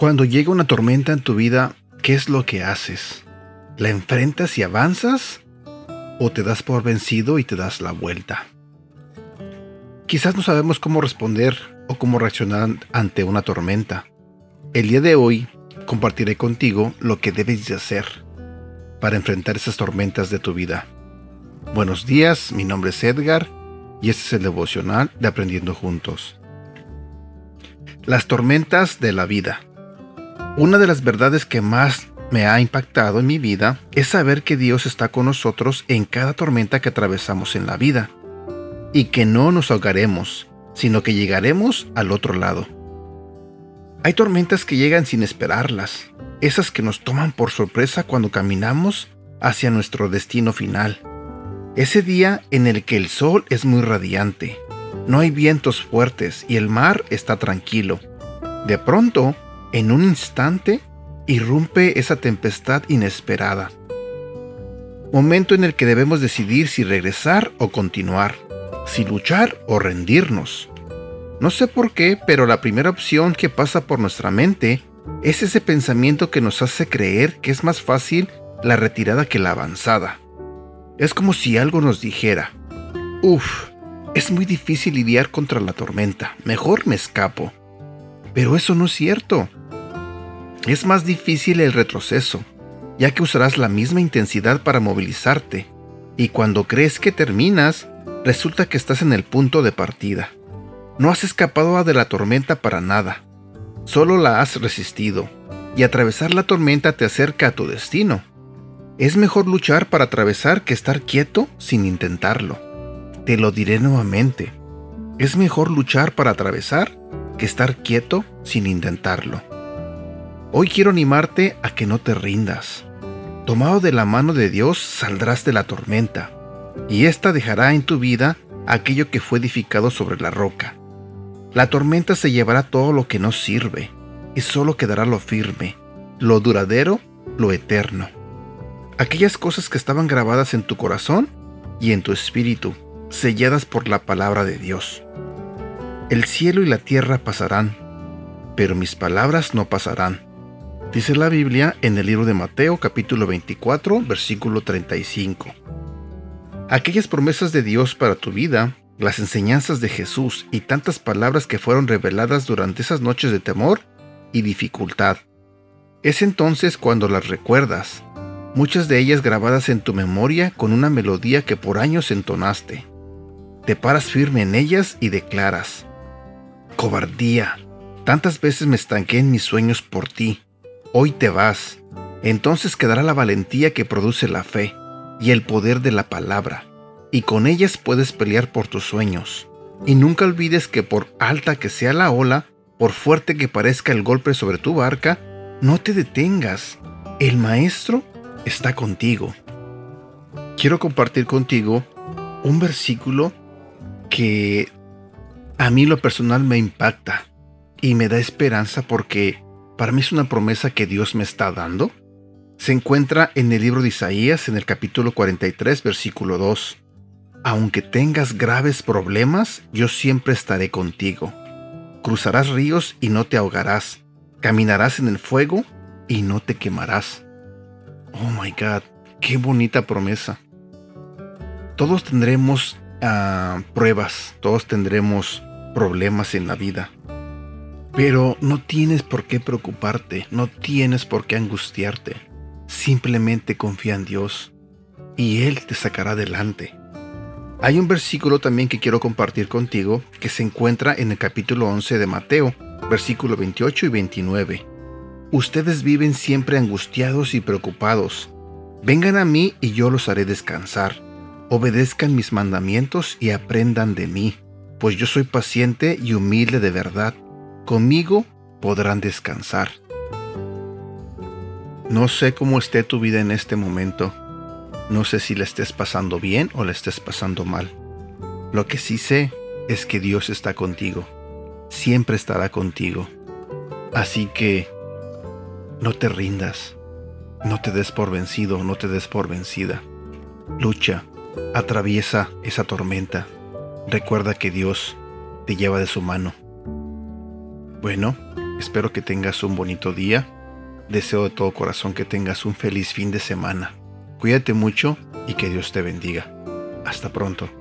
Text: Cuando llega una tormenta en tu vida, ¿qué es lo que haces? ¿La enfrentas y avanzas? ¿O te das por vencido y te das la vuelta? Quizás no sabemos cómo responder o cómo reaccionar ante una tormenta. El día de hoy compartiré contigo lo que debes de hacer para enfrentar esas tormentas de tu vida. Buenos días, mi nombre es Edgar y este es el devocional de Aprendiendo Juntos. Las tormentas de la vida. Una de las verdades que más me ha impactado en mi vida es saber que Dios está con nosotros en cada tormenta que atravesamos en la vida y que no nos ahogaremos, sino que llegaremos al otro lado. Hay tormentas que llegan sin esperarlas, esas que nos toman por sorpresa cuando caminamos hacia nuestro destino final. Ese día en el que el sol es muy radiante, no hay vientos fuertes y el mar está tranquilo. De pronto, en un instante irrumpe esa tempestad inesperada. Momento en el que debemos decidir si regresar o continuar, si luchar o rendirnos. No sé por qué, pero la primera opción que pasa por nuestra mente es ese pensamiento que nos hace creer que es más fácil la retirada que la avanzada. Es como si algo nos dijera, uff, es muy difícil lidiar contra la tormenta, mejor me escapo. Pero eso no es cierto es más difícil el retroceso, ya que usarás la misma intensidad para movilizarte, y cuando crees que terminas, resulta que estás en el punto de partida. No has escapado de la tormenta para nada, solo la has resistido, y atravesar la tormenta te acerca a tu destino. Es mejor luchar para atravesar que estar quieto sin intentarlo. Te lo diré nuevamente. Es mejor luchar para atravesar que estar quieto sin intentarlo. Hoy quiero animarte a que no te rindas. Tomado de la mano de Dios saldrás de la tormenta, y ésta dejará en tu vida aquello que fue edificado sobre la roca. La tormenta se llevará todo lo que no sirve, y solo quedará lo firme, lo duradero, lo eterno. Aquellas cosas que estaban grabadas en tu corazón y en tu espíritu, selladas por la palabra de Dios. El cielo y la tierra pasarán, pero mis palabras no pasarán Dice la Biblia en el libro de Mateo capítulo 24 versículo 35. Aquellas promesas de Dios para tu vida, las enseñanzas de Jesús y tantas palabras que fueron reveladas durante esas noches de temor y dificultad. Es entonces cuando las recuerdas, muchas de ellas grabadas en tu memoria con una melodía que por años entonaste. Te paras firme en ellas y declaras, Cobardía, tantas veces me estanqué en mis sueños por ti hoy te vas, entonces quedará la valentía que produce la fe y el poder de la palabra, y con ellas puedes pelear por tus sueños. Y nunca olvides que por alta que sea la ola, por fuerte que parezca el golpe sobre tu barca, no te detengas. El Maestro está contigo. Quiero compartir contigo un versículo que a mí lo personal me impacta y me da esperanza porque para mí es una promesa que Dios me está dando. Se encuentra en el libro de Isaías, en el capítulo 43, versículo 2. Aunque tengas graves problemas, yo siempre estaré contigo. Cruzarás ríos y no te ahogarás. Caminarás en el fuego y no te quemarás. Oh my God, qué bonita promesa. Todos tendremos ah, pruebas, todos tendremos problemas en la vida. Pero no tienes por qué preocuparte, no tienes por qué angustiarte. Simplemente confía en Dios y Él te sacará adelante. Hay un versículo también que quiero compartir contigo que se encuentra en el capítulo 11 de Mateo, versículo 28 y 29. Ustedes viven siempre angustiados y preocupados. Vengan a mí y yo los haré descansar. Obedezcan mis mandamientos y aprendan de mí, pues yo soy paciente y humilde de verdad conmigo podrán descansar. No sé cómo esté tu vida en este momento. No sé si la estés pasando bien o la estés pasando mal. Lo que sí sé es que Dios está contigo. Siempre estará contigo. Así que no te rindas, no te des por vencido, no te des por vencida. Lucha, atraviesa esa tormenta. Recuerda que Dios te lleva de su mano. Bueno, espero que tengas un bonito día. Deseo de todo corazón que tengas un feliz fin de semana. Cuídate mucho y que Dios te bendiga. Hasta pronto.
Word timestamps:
Cuando 0.00 0.24
llega 0.24 0.50
una 0.50 0.66
tormenta 0.66 1.12
en 1.12 1.20
tu 1.20 1.34
vida, 1.34 1.76
¿qué 2.02 2.14
es 2.14 2.30
lo 2.30 2.46
que 2.46 2.64
haces? 2.64 3.22
¿La 3.76 3.90
enfrentas 3.90 4.56
y 4.56 4.62
avanzas? 4.62 5.42
¿O 6.18 6.32
te 6.32 6.42
das 6.42 6.62
por 6.62 6.82
vencido 6.82 7.38
y 7.38 7.44
te 7.44 7.54
das 7.54 7.82
la 7.82 7.92
vuelta? 7.92 8.46
Quizás 10.06 10.34
no 10.34 10.42
sabemos 10.42 10.80
cómo 10.80 11.02
responder 11.02 11.58
o 11.86 11.96
cómo 11.96 12.18
reaccionar 12.18 12.70
ante 12.92 13.24
una 13.24 13.42
tormenta. 13.42 14.09
El 14.72 14.86
día 14.86 15.00
de 15.00 15.16
hoy 15.16 15.48
compartiré 15.86 16.36
contigo 16.36 16.94
lo 17.00 17.20
que 17.20 17.32
debes 17.32 17.66
de 17.66 17.74
hacer 17.74 18.04
para 19.00 19.16
enfrentar 19.16 19.56
esas 19.56 19.76
tormentas 19.76 20.30
de 20.30 20.38
tu 20.38 20.54
vida. 20.54 20.86
Buenos 21.74 22.06
días, 22.06 22.52
mi 22.52 22.62
nombre 22.62 22.90
es 22.90 23.02
Edgar 23.02 23.48
y 24.00 24.10
este 24.10 24.22
es 24.22 24.32
el 24.34 24.42
devocional 24.44 25.10
de 25.18 25.26
Aprendiendo 25.26 25.74
Juntos. 25.74 26.38
Las 28.04 28.28
tormentas 28.28 29.00
de 29.00 29.10
la 29.12 29.26
vida. 29.26 29.58
Una 30.56 30.78
de 30.78 30.86
las 30.86 31.02
verdades 31.02 31.46
que 31.46 31.60
más 31.60 32.06
me 32.30 32.46
ha 32.46 32.60
impactado 32.60 33.18
en 33.18 33.26
mi 33.26 33.40
vida 33.40 33.80
es 33.90 34.06
saber 34.06 34.44
que 34.44 34.56
Dios 34.56 34.86
está 34.86 35.08
con 35.08 35.26
nosotros 35.26 35.84
en 35.88 36.04
cada 36.04 36.32
tormenta 36.32 36.80
que 36.80 36.90
atravesamos 36.90 37.56
en 37.56 37.66
la 37.66 37.76
vida 37.76 38.08
y 38.92 39.06
que 39.06 39.26
no 39.26 39.50
nos 39.50 39.72
ahogaremos, 39.72 40.46
sino 40.74 41.02
que 41.02 41.14
llegaremos 41.14 41.88
al 41.96 42.12
otro 42.12 42.34
lado. 42.34 42.79
Hay 44.02 44.14
tormentas 44.14 44.64
que 44.64 44.78
llegan 44.78 45.04
sin 45.04 45.22
esperarlas, 45.22 46.10
esas 46.40 46.70
que 46.70 46.80
nos 46.80 47.00
toman 47.00 47.32
por 47.32 47.50
sorpresa 47.50 48.02
cuando 48.02 48.30
caminamos 48.30 49.08
hacia 49.42 49.70
nuestro 49.70 50.08
destino 50.08 50.54
final. 50.54 51.02
Ese 51.76 52.00
día 52.00 52.40
en 52.50 52.66
el 52.66 52.82
que 52.84 52.96
el 52.96 53.08
sol 53.08 53.44
es 53.50 53.66
muy 53.66 53.82
radiante, 53.82 54.56
no 55.06 55.20
hay 55.20 55.30
vientos 55.30 55.82
fuertes 55.82 56.46
y 56.48 56.56
el 56.56 56.70
mar 56.70 57.04
está 57.10 57.36
tranquilo. 57.38 58.00
De 58.66 58.78
pronto, 58.78 59.36
en 59.74 59.92
un 59.92 60.02
instante 60.02 60.80
irrumpe 61.26 61.98
esa 61.98 62.16
tempestad 62.16 62.82
inesperada. 62.88 63.70
Momento 65.12 65.54
en 65.54 65.62
el 65.62 65.74
que 65.74 65.84
debemos 65.84 66.22
decidir 66.22 66.68
si 66.68 66.84
regresar 66.84 67.52
o 67.58 67.68
continuar, 67.68 68.34
si 68.86 69.04
luchar 69.04 69.58
o 69.68 69.78
rendirnos. 69.78 70.69
No 71.40 71.50
sé 71.50 71.66
por 71.66 71.92
qué, 71.92 72.18
pero 72.26 72.46
la 72.46 72.60
primera 72.60 72.90
opción 72.90 73.32
que 73.32 73.48
pasa 73.48 73.86
por 73.86 73.98
nuestra 73.98 74.30
mente 74.30 74.82
es 75.22 75.42
ese 75.42 75.60
pensamiento 75.60 76.30
que 76.30 76.40
nos 76.40 76.62
hace 76.62 76.88
creer 76.88 77.40
que 77.40 77.50
es 77.50 77.64
más 77.64 77.80
fácil 77.80 78.28
la 78.62 78.76
retirada 78.76 79.24
que 79.24 79.38
la 79.38 79.52
avanzada. 79.52 80.18
Es 80.98 81.14
como 81.14 81.32
si 81.32 81.56
algo 81.56 81.80
nos 81.80 82.00
dijera, 82.00 82.52
uff, 83.22 83.70
es 84.14 84.30
muy 84.30 84.44
difícil 84.44 84.94
lidiar 84.94 85.30
contra 85.30 85.60
la 85.60 85.72
tormenta, 85.72 86.36
mejor 86.44 86.86
me 86.86 86.94
escapo. 86.94 87.52
Pero 88.34 88.54
eso 88.54 88.74
no 88.74 88.84
es 88.84 88.92
cierto 88.92 89.48
es 90.66 90.84
más 90.84 91.06
difícil 91.06 91.60
el 91.60 91.72
retroceso, 91.72 92.44
ya 92.98 93.12
que 93.12 93.22
usarás 93.22 93.56
la 93.56 93.68
misma 93.68 94.00
intensidad 94.00 94.62
para 94.62 94.80
movilizarte, 94.80 95.66
y 96.16 96.28
cuando 96.28 96.64
crees 96.64 97.00
que 97.00 97.12
terminas, 97.12 97.88
resulta 98.24 98.66
que 98.66 98.76
estás 98.76 99.00
en 99.00 99.14
el 99.14 99.22
punto 99.22 99.62
de 99.62 99.72
partida. 99.72 100.30
No 101.00 101.10
has 101.10 101.24
escapado 101.24 101.82
de 101.82 101.94
la 101.94 102.10
tormenta 102.10 102.56
para 102.56 102.82
nada, 102.82 103.24
solo 103.86 104.18
la 104.18 104.42
has 104.42 104.60
resistido, 104.60 105.30
y 105.74 105.82
atravesar 105.82 106.34
la 106.34 106.42
tormenta 106.42 106.92
te 106.92 107.06
acerca 107.06 107.46
a 107.46 107.50
tu 107.52 107.66
destino. 107.66 108.22
Es 108.98 109.16
mejor 109.16 109.46
luchar 109.46 109.88
para 109.88 110.04
atravesar 110.04 110.60
que 110.60 110.74
estar 110.74 111.00
quieto 111.00 111.48
sin 111.56 111.86
intentarlo. 111.86 112.58
Te 113.24 113.38
lo 113.38 113.50
diré 113.50 113.80
nuevamente. 113.80 114.52
Es 115.18 115.38
mejor 115.38 115.70
luchar 115.70 116.12
para 116.12 116.32
atravesar 116.32 116.98
que 117.38 117.46
estar 117.46 117.76
quieto 117.76 118.26
sin 118.44 118.66
intentarlo. 118.66 119.40
Hoy 120.52 120.68
quiero 120.68 120.90
animarte 120.90 121.56
a 121.62 121.70
que 121.70 121.86
no 121.86 121.98
te 121.98 122.12
rindas. 122.12 122.84
Tomado 123.46 123.80
de 123.80 123.92
la 123.92 124.04
mano 124.04 124.34
de 124.34 124.50
Dios 124.50 124.78
saldrás 124.78 125.46
de 125.46 125.54
la 125.54 125.64
tormenta, 125.64 126.30
y 126.90 127.06
ésta 127.06 127.32
dejará 127.32 127.72
en 127.72 127.84
tu 127.84 127.98
vida 127.98 128.36
aquello 128.66 129.10
que 129.10 129.20
fue 129.20 129.38
edificado 129.38 129.90
sobre 129.90 130.20
la 130.20 130.30
roca. 130.30 130.74
La 131.52 131.68
tormenta 131.68 132.16
se 132.16 132.30
llevará 132.30 132.62
todo 132.62 132.92
lo 132.92 133.08
que 133.08 133.18
no 133.18 133.32
sirve, 133.32 133.90
y 134.34 134.40
solo 134.40 134.76
quedará 134.76 135.04
lo 135.04 135.18
firme, 135.18 135.76
lo 136.18 136.40
duradero, 136.40 137.00
lo 137.38 137.52
eterno. 137.52 138.08
Aquellas 138.98 139.38
cosas 139.38 139.68
que 139.68 139.78
estaban 139.78 140.06
grabadas 140.06 140.54
en 140.54 140.62
tu 140.62 140.76
corazón 140.76 141.28
y 141.80 141.92
en 141.92 142.02
tu 142.02 142.12
espíritu, 142.12 142.74
selladas 143.08 143.64
por 143.64 143.88
la 143.88 144.02
palabra 144.02 144.44
de 144.44 144.58
Dios. 144.58 145.02
El 146.10 146.24
cielo 146.24 146.62
y 146.62 146.66
la 146.66 146.78
tierra 146.78 147.18
pasarán, 147.18 147.76
pero 148.56 148.74
mis 148.74 148.94
palabras 148.94 149.54
no 149.54 149.66
pasarán 149.66 150.30
Dice 150.92 151.14
la 151.14 151.28
Biblia 151.28 151.76
en 151.82 151.96
el 151.98 152.06
libro 152.06 152.24
de 152.24 152.34
Mateo 152.34 152.76
capítulo 152.76 153.24
24 153.28 154.00
versículo 154.00 154.62
35. 154.62 155.54
Aquellas 156.68 157.06
promesas 157.06 157.52
de 157.52 157.62
Dios 157.62 157.94
para 157.94 158.16
tu 158.16 158.32
vida, 158.32 158.76
las 159.00 159.18
enseñanzas 159.18 159.80
de 159.80 159.88
Jesús 159.88 160.46
y 160.52 160.60
tantas 160.60 160.98
palabras 160.98 161.46
que 161.46 161.58
fueron 161.58 161.88
reveladas 161.88 162.46
durante 162.46 162.82
esas 162.82 163.00
noches 163.00 163.32
de 163.32 163.40
temor 163.40 163.80
y 164.32 164.42
dificultad. 164.42 165.16
Es 166.02 166.22
entonces 166.22 166.78
cuando 166.78 167.08
las 167.08 167.26
recuerdas, 167.26 168.04
muchas 168.54 168.86
de 168.86 168.98
ellas 168.98 169.22
grabadas 169.22 169.68
en 169.68 169.80
tu 169.80 169.94
memoria 169.94 170.52
con 170.52 170.72
una 170.72 170.90
melodía 170.90 171.42
que 171.42 171.56
por 171.56 171.78
años 171.78 172.10
entonaste. 172.12 172.86
Te 173.66 173.74
paras 173.74 174.04
firme 174.04 174.42
en 174.42 174.54
ellas 174.54 174.96
y 175.00 175.08
declaras, 175.08 175.86
Cobardía, 176.76 177.58
tantas 178.04 178.40
veces 178.40 178.68
me 178.68 178.76
estanqué 178.76 179.18
en 179.18 179.30
mis 179.30 179.42
sueños 179.42 179.82
por 179.82 180.08
ti 180.08 180.40
hoy 180.92 181.12
te 181.12 181.28
vas, 181.28 181.78
entonces 182.22 182.76
quedará 182.76 183.02
la 183.02 183.12
valentía 183.12 183.72
que 183.72 183.84
produce 183.84 184.28
la 184.28 184.42
fe 184.42 184.74
y 185.20 185.30
el 185.30 185.42
poder 185.42 185.80
de 185.80 185.92
la 185.92 186.08
palabra, 186.08 186.64
y 187.12 187.22
con 187.22 187.46
ellas 187.46 187.78
puedes 187.78 188.12
pelear 188.12 188.52
por 188.52 188.68
tus 188.68 188.84
sueños. 188.84 189.48
Y 189.86 189.94
nunca 189.94 190.24
olvides 190.24 190.68
que 190.68 190.82
por 190.82 191.14
alta 191.18 191.56
que 191.56 191.68
sea 191.68 191.92
la 191.92 192.10
ola, 192.10 192.46
por 192.78 192.92
fuerte 192.92 193.36
que 193.36 193.48
parezca 193.48 193.92
el 193.92 194.02
golpe 194.02 194.34
sobre 194.34 194.58
tu 194.58 194.74
barca, 194.74 195.18
no 195.60 195.78
te 195.78 195.92
detengas. 195.92 196.78
El 197.18 197.36
Maestro 197.36 198.02
está 198.44 198.74
contigo. 198.74 199.34
Quiero 200.56 200.78
compartir 200.78 201.26
contigo 201.26 201.84
un 202.44 202.58
versículo 202.58 203.32
que 204.08 204.68
a 205.58 205.70
mí 205.70 205.86
lo 205.86 206.00
personal 206.00 206.42
me 206.42 206.58
impacta 206.58 207.26
y 207.80 207.94
me 207.94 208.08
da 208.08 208.18
esperanza 208.18 208.82
porque 208.82 209.42
para 209.78 209.92
mí 209.92 210.00
es 210.00 210.12
una 210.12 210.28
promesa 210.28 210.70
que 210.70 210.86
Dios 210.86 211.14
me 211.14 211.22
está 211.22 211.52
dando. 211.52 211.90
Se 212.58 212.72
encuentra 212.72 213.30
en 213.34 213.52
el 213.52 213.62
libro 213.62 213.80
de 213.80 213.88
Isaías, 213.88 214.48
en 214.48 214.56
el 214.56 214.66
capítulo 214.66 215.12
43, 215.12 215.82
versículo 215.82 216.36
2. 216.36 216.76
Aunque 217.42 217.80
tengas 217.80 218.36
graves 218.36 218.82
problemas, 218.82 219.62
yo 219.72 219.88
siempre 219.88 220.34
estaré 220.34 220.70
contigo. 220.70 221.32
Cruzarás 222.02 222.48
ríos 222.48 222.96
y 223.00 223.08
no 223.08 223.24
te 223.24 223.38
ahogarás. 223.38 224.00
Caminarás 224.40 224.98
en 224.98 225.08
el 225.08 225.18
fuego 225.18 225.64
y 226.06 226.22
no 226.22 226.40
te 226.40 226.56
quemarás. 226.56 227.24
Oh 228.12 228.30
my 228.30 228.50
God, 228.50 228.82
qué 229.20 229.38
bonita 229.38 229.86
promesa. 229.86 230.40
Todos 231.76 232.04
tendremos 232.04 232.78
ah, 233.00 233.62
pruebas, 233.74 234.34
todos 234.40 234.66
tendremos 234.66 235.42
problemas 235.74 236.34
en 236.34 236.46
la 236.46 236.56
vida. 236.56 236.90
Pero 237.92 238.36
no 238.40 238.62
tienes 238.62 239.02
por 239.02 239.24
qué 239.24 239.40
preocuparte, 239.40 240.26
no 240.30 240.46
tienes 240.46 241.06
por 241.06 241.26
qué 241.26 241.36
angustiarte. 241.36 242.16
Simplemente 242.66 243.56
confía 243.56 243.94
en 243.94 244.04
Dios 244.04 244.52
y 245.16 245.42
Él 245.42 245.64
te 245.64 245.74
sacará 245.74 246.12
adelante. 246.12 246.79
Hay 247.62 247.78
un 247.78 247.88
versículo 247.88 248.38
también 248.38 248.68
que 248.68 248.80
quiero 248.80 249.00
compartir 249.00 249.48
contigo 249.48 250.02
que 250.18 250.30
se 250.30 250.42
encuentra 250.42 250.94
en 250.94 251.12
el 251.12 251.18
capítulo 251.18 251.68
11 251.68 251.98
de 251.98 252.06
Mateo, 252.06 252.54
versículo 252.88 253.36
28 253.36 253.86
y 253.86 253.88
29. 253.90 254.66
Ustedes 255.30 255.82
viven 255.82 256.14
siempre 256.14 256.56
angustiados 256.56 257.34
y 257.34 257.40
preocupados. 257.40 258.30
Vengan 258.82 259.18
a 259.18 259.26
mí 259.26 259.54
y 259.60 259.72
yo 259.72 259.90
los 259.90 260.08
haré 260.08 260.24
descansar. 260.24 261.02
Obedezcan 261.50 262.16
mis 262.16 262.32
mandamientos 262.32 263.18
y 263.20 263.30
aprendan 263.30 263.94
de 263.94 264.06
mí, 264.06 264.36
pues 264.78 264.96
yo 264.96 265.04
soy 265.04 265.24
paciente 265.24 265.98
y 266.02 266.14
humilde 266.14 266.60
de 266.60 266.70
verdad 266.70 267.14
conmigo 267.66 268.24
podrán 268.60 269.00
descansar. 269.00 269.70
No 271.88 272.08
sé 272.08 272.34
cómo 272.34 272.58
esté 272.58 272.82
tu 272.84 273.00
vida 273.00 273.20
en 273.20 273.30
este 273.30 273.54
momento. 273.54 274.12
No 274.90 275.04
sé 275.04 275.20
si 275.20 275.36
la 275.36 275.44
estés 275.44 275.72
pasando 275.72 276.18
bien 276.18 276.50
o 276.52 276.64
la 276.64 276.72
estés 276.72 276.98
pasando 276.98 277.44
mal. 277.44 277.70
Lo 278.52 278.66
que 278.66 278.76
sí 278.76 278.98
sé 278.98 279.32
es 279.68 279.86
que 279.86 280.00
Dios 280.00 280.28
está 280.30 280.54
contigo. 280.54 281.06
Siempre 281.70 282.16
estará 282.16 282.48
contigo. 282.50 283.08
Así 283.94 284.26
que 284.34 284.68
no 285.80 285.92
te 285.92 286.08
rindas, 286.08 286.76
no 287.44 287.60
te 287.60 287.70
des 287.70 287.92
por 287.92 288.10
vencido, 288.10 288.64
no 288.64 288.74
te 288.74 288.88
des 288.88 289.06
por 289.06 289.28
vencida. 289.28 289.80
Lucha, 290.58 291.04
atraviesa 291.54 292.28
esa 292.42 292.64
tormenta. 292.64 293.28
Recuerda 293.86 294.34
que 294.34 294.50
Dios 294.50 294.96
te 295.46 295.54
lleva 295.54 295.78
de 295.78 295.86
su 295.86 296.02
mano. 296.02 296.34
Bueno, 297.80 298.16
espero 298.58 298.92
que 298.92 299.02
tengas 299.02 299.44
un 299.44 299.54
bonito 299.54 299.92
día. 299.92 300.28
Deseo 300.88 301.22
de 301.22 301.30
todo 301.30 301.52
corazón 301.52 301.94
que 301.94 302.04
tengas 302.04 302.44
un 302.44 302.56
feliz 302.56 302.92
fin 302.92 303.12
de 303.12 303.20
semana. 303.20 303.79
Cuídate 304.20 304.52
mucho 304.52 304.98
y 305.26 305.34
que 305.34 305.48
Dios 305.48 305.72
te 305.72 305.80
bendiga. 305.80 306.30
Hasta 306.84 307.08
pronto. 307.08 307.59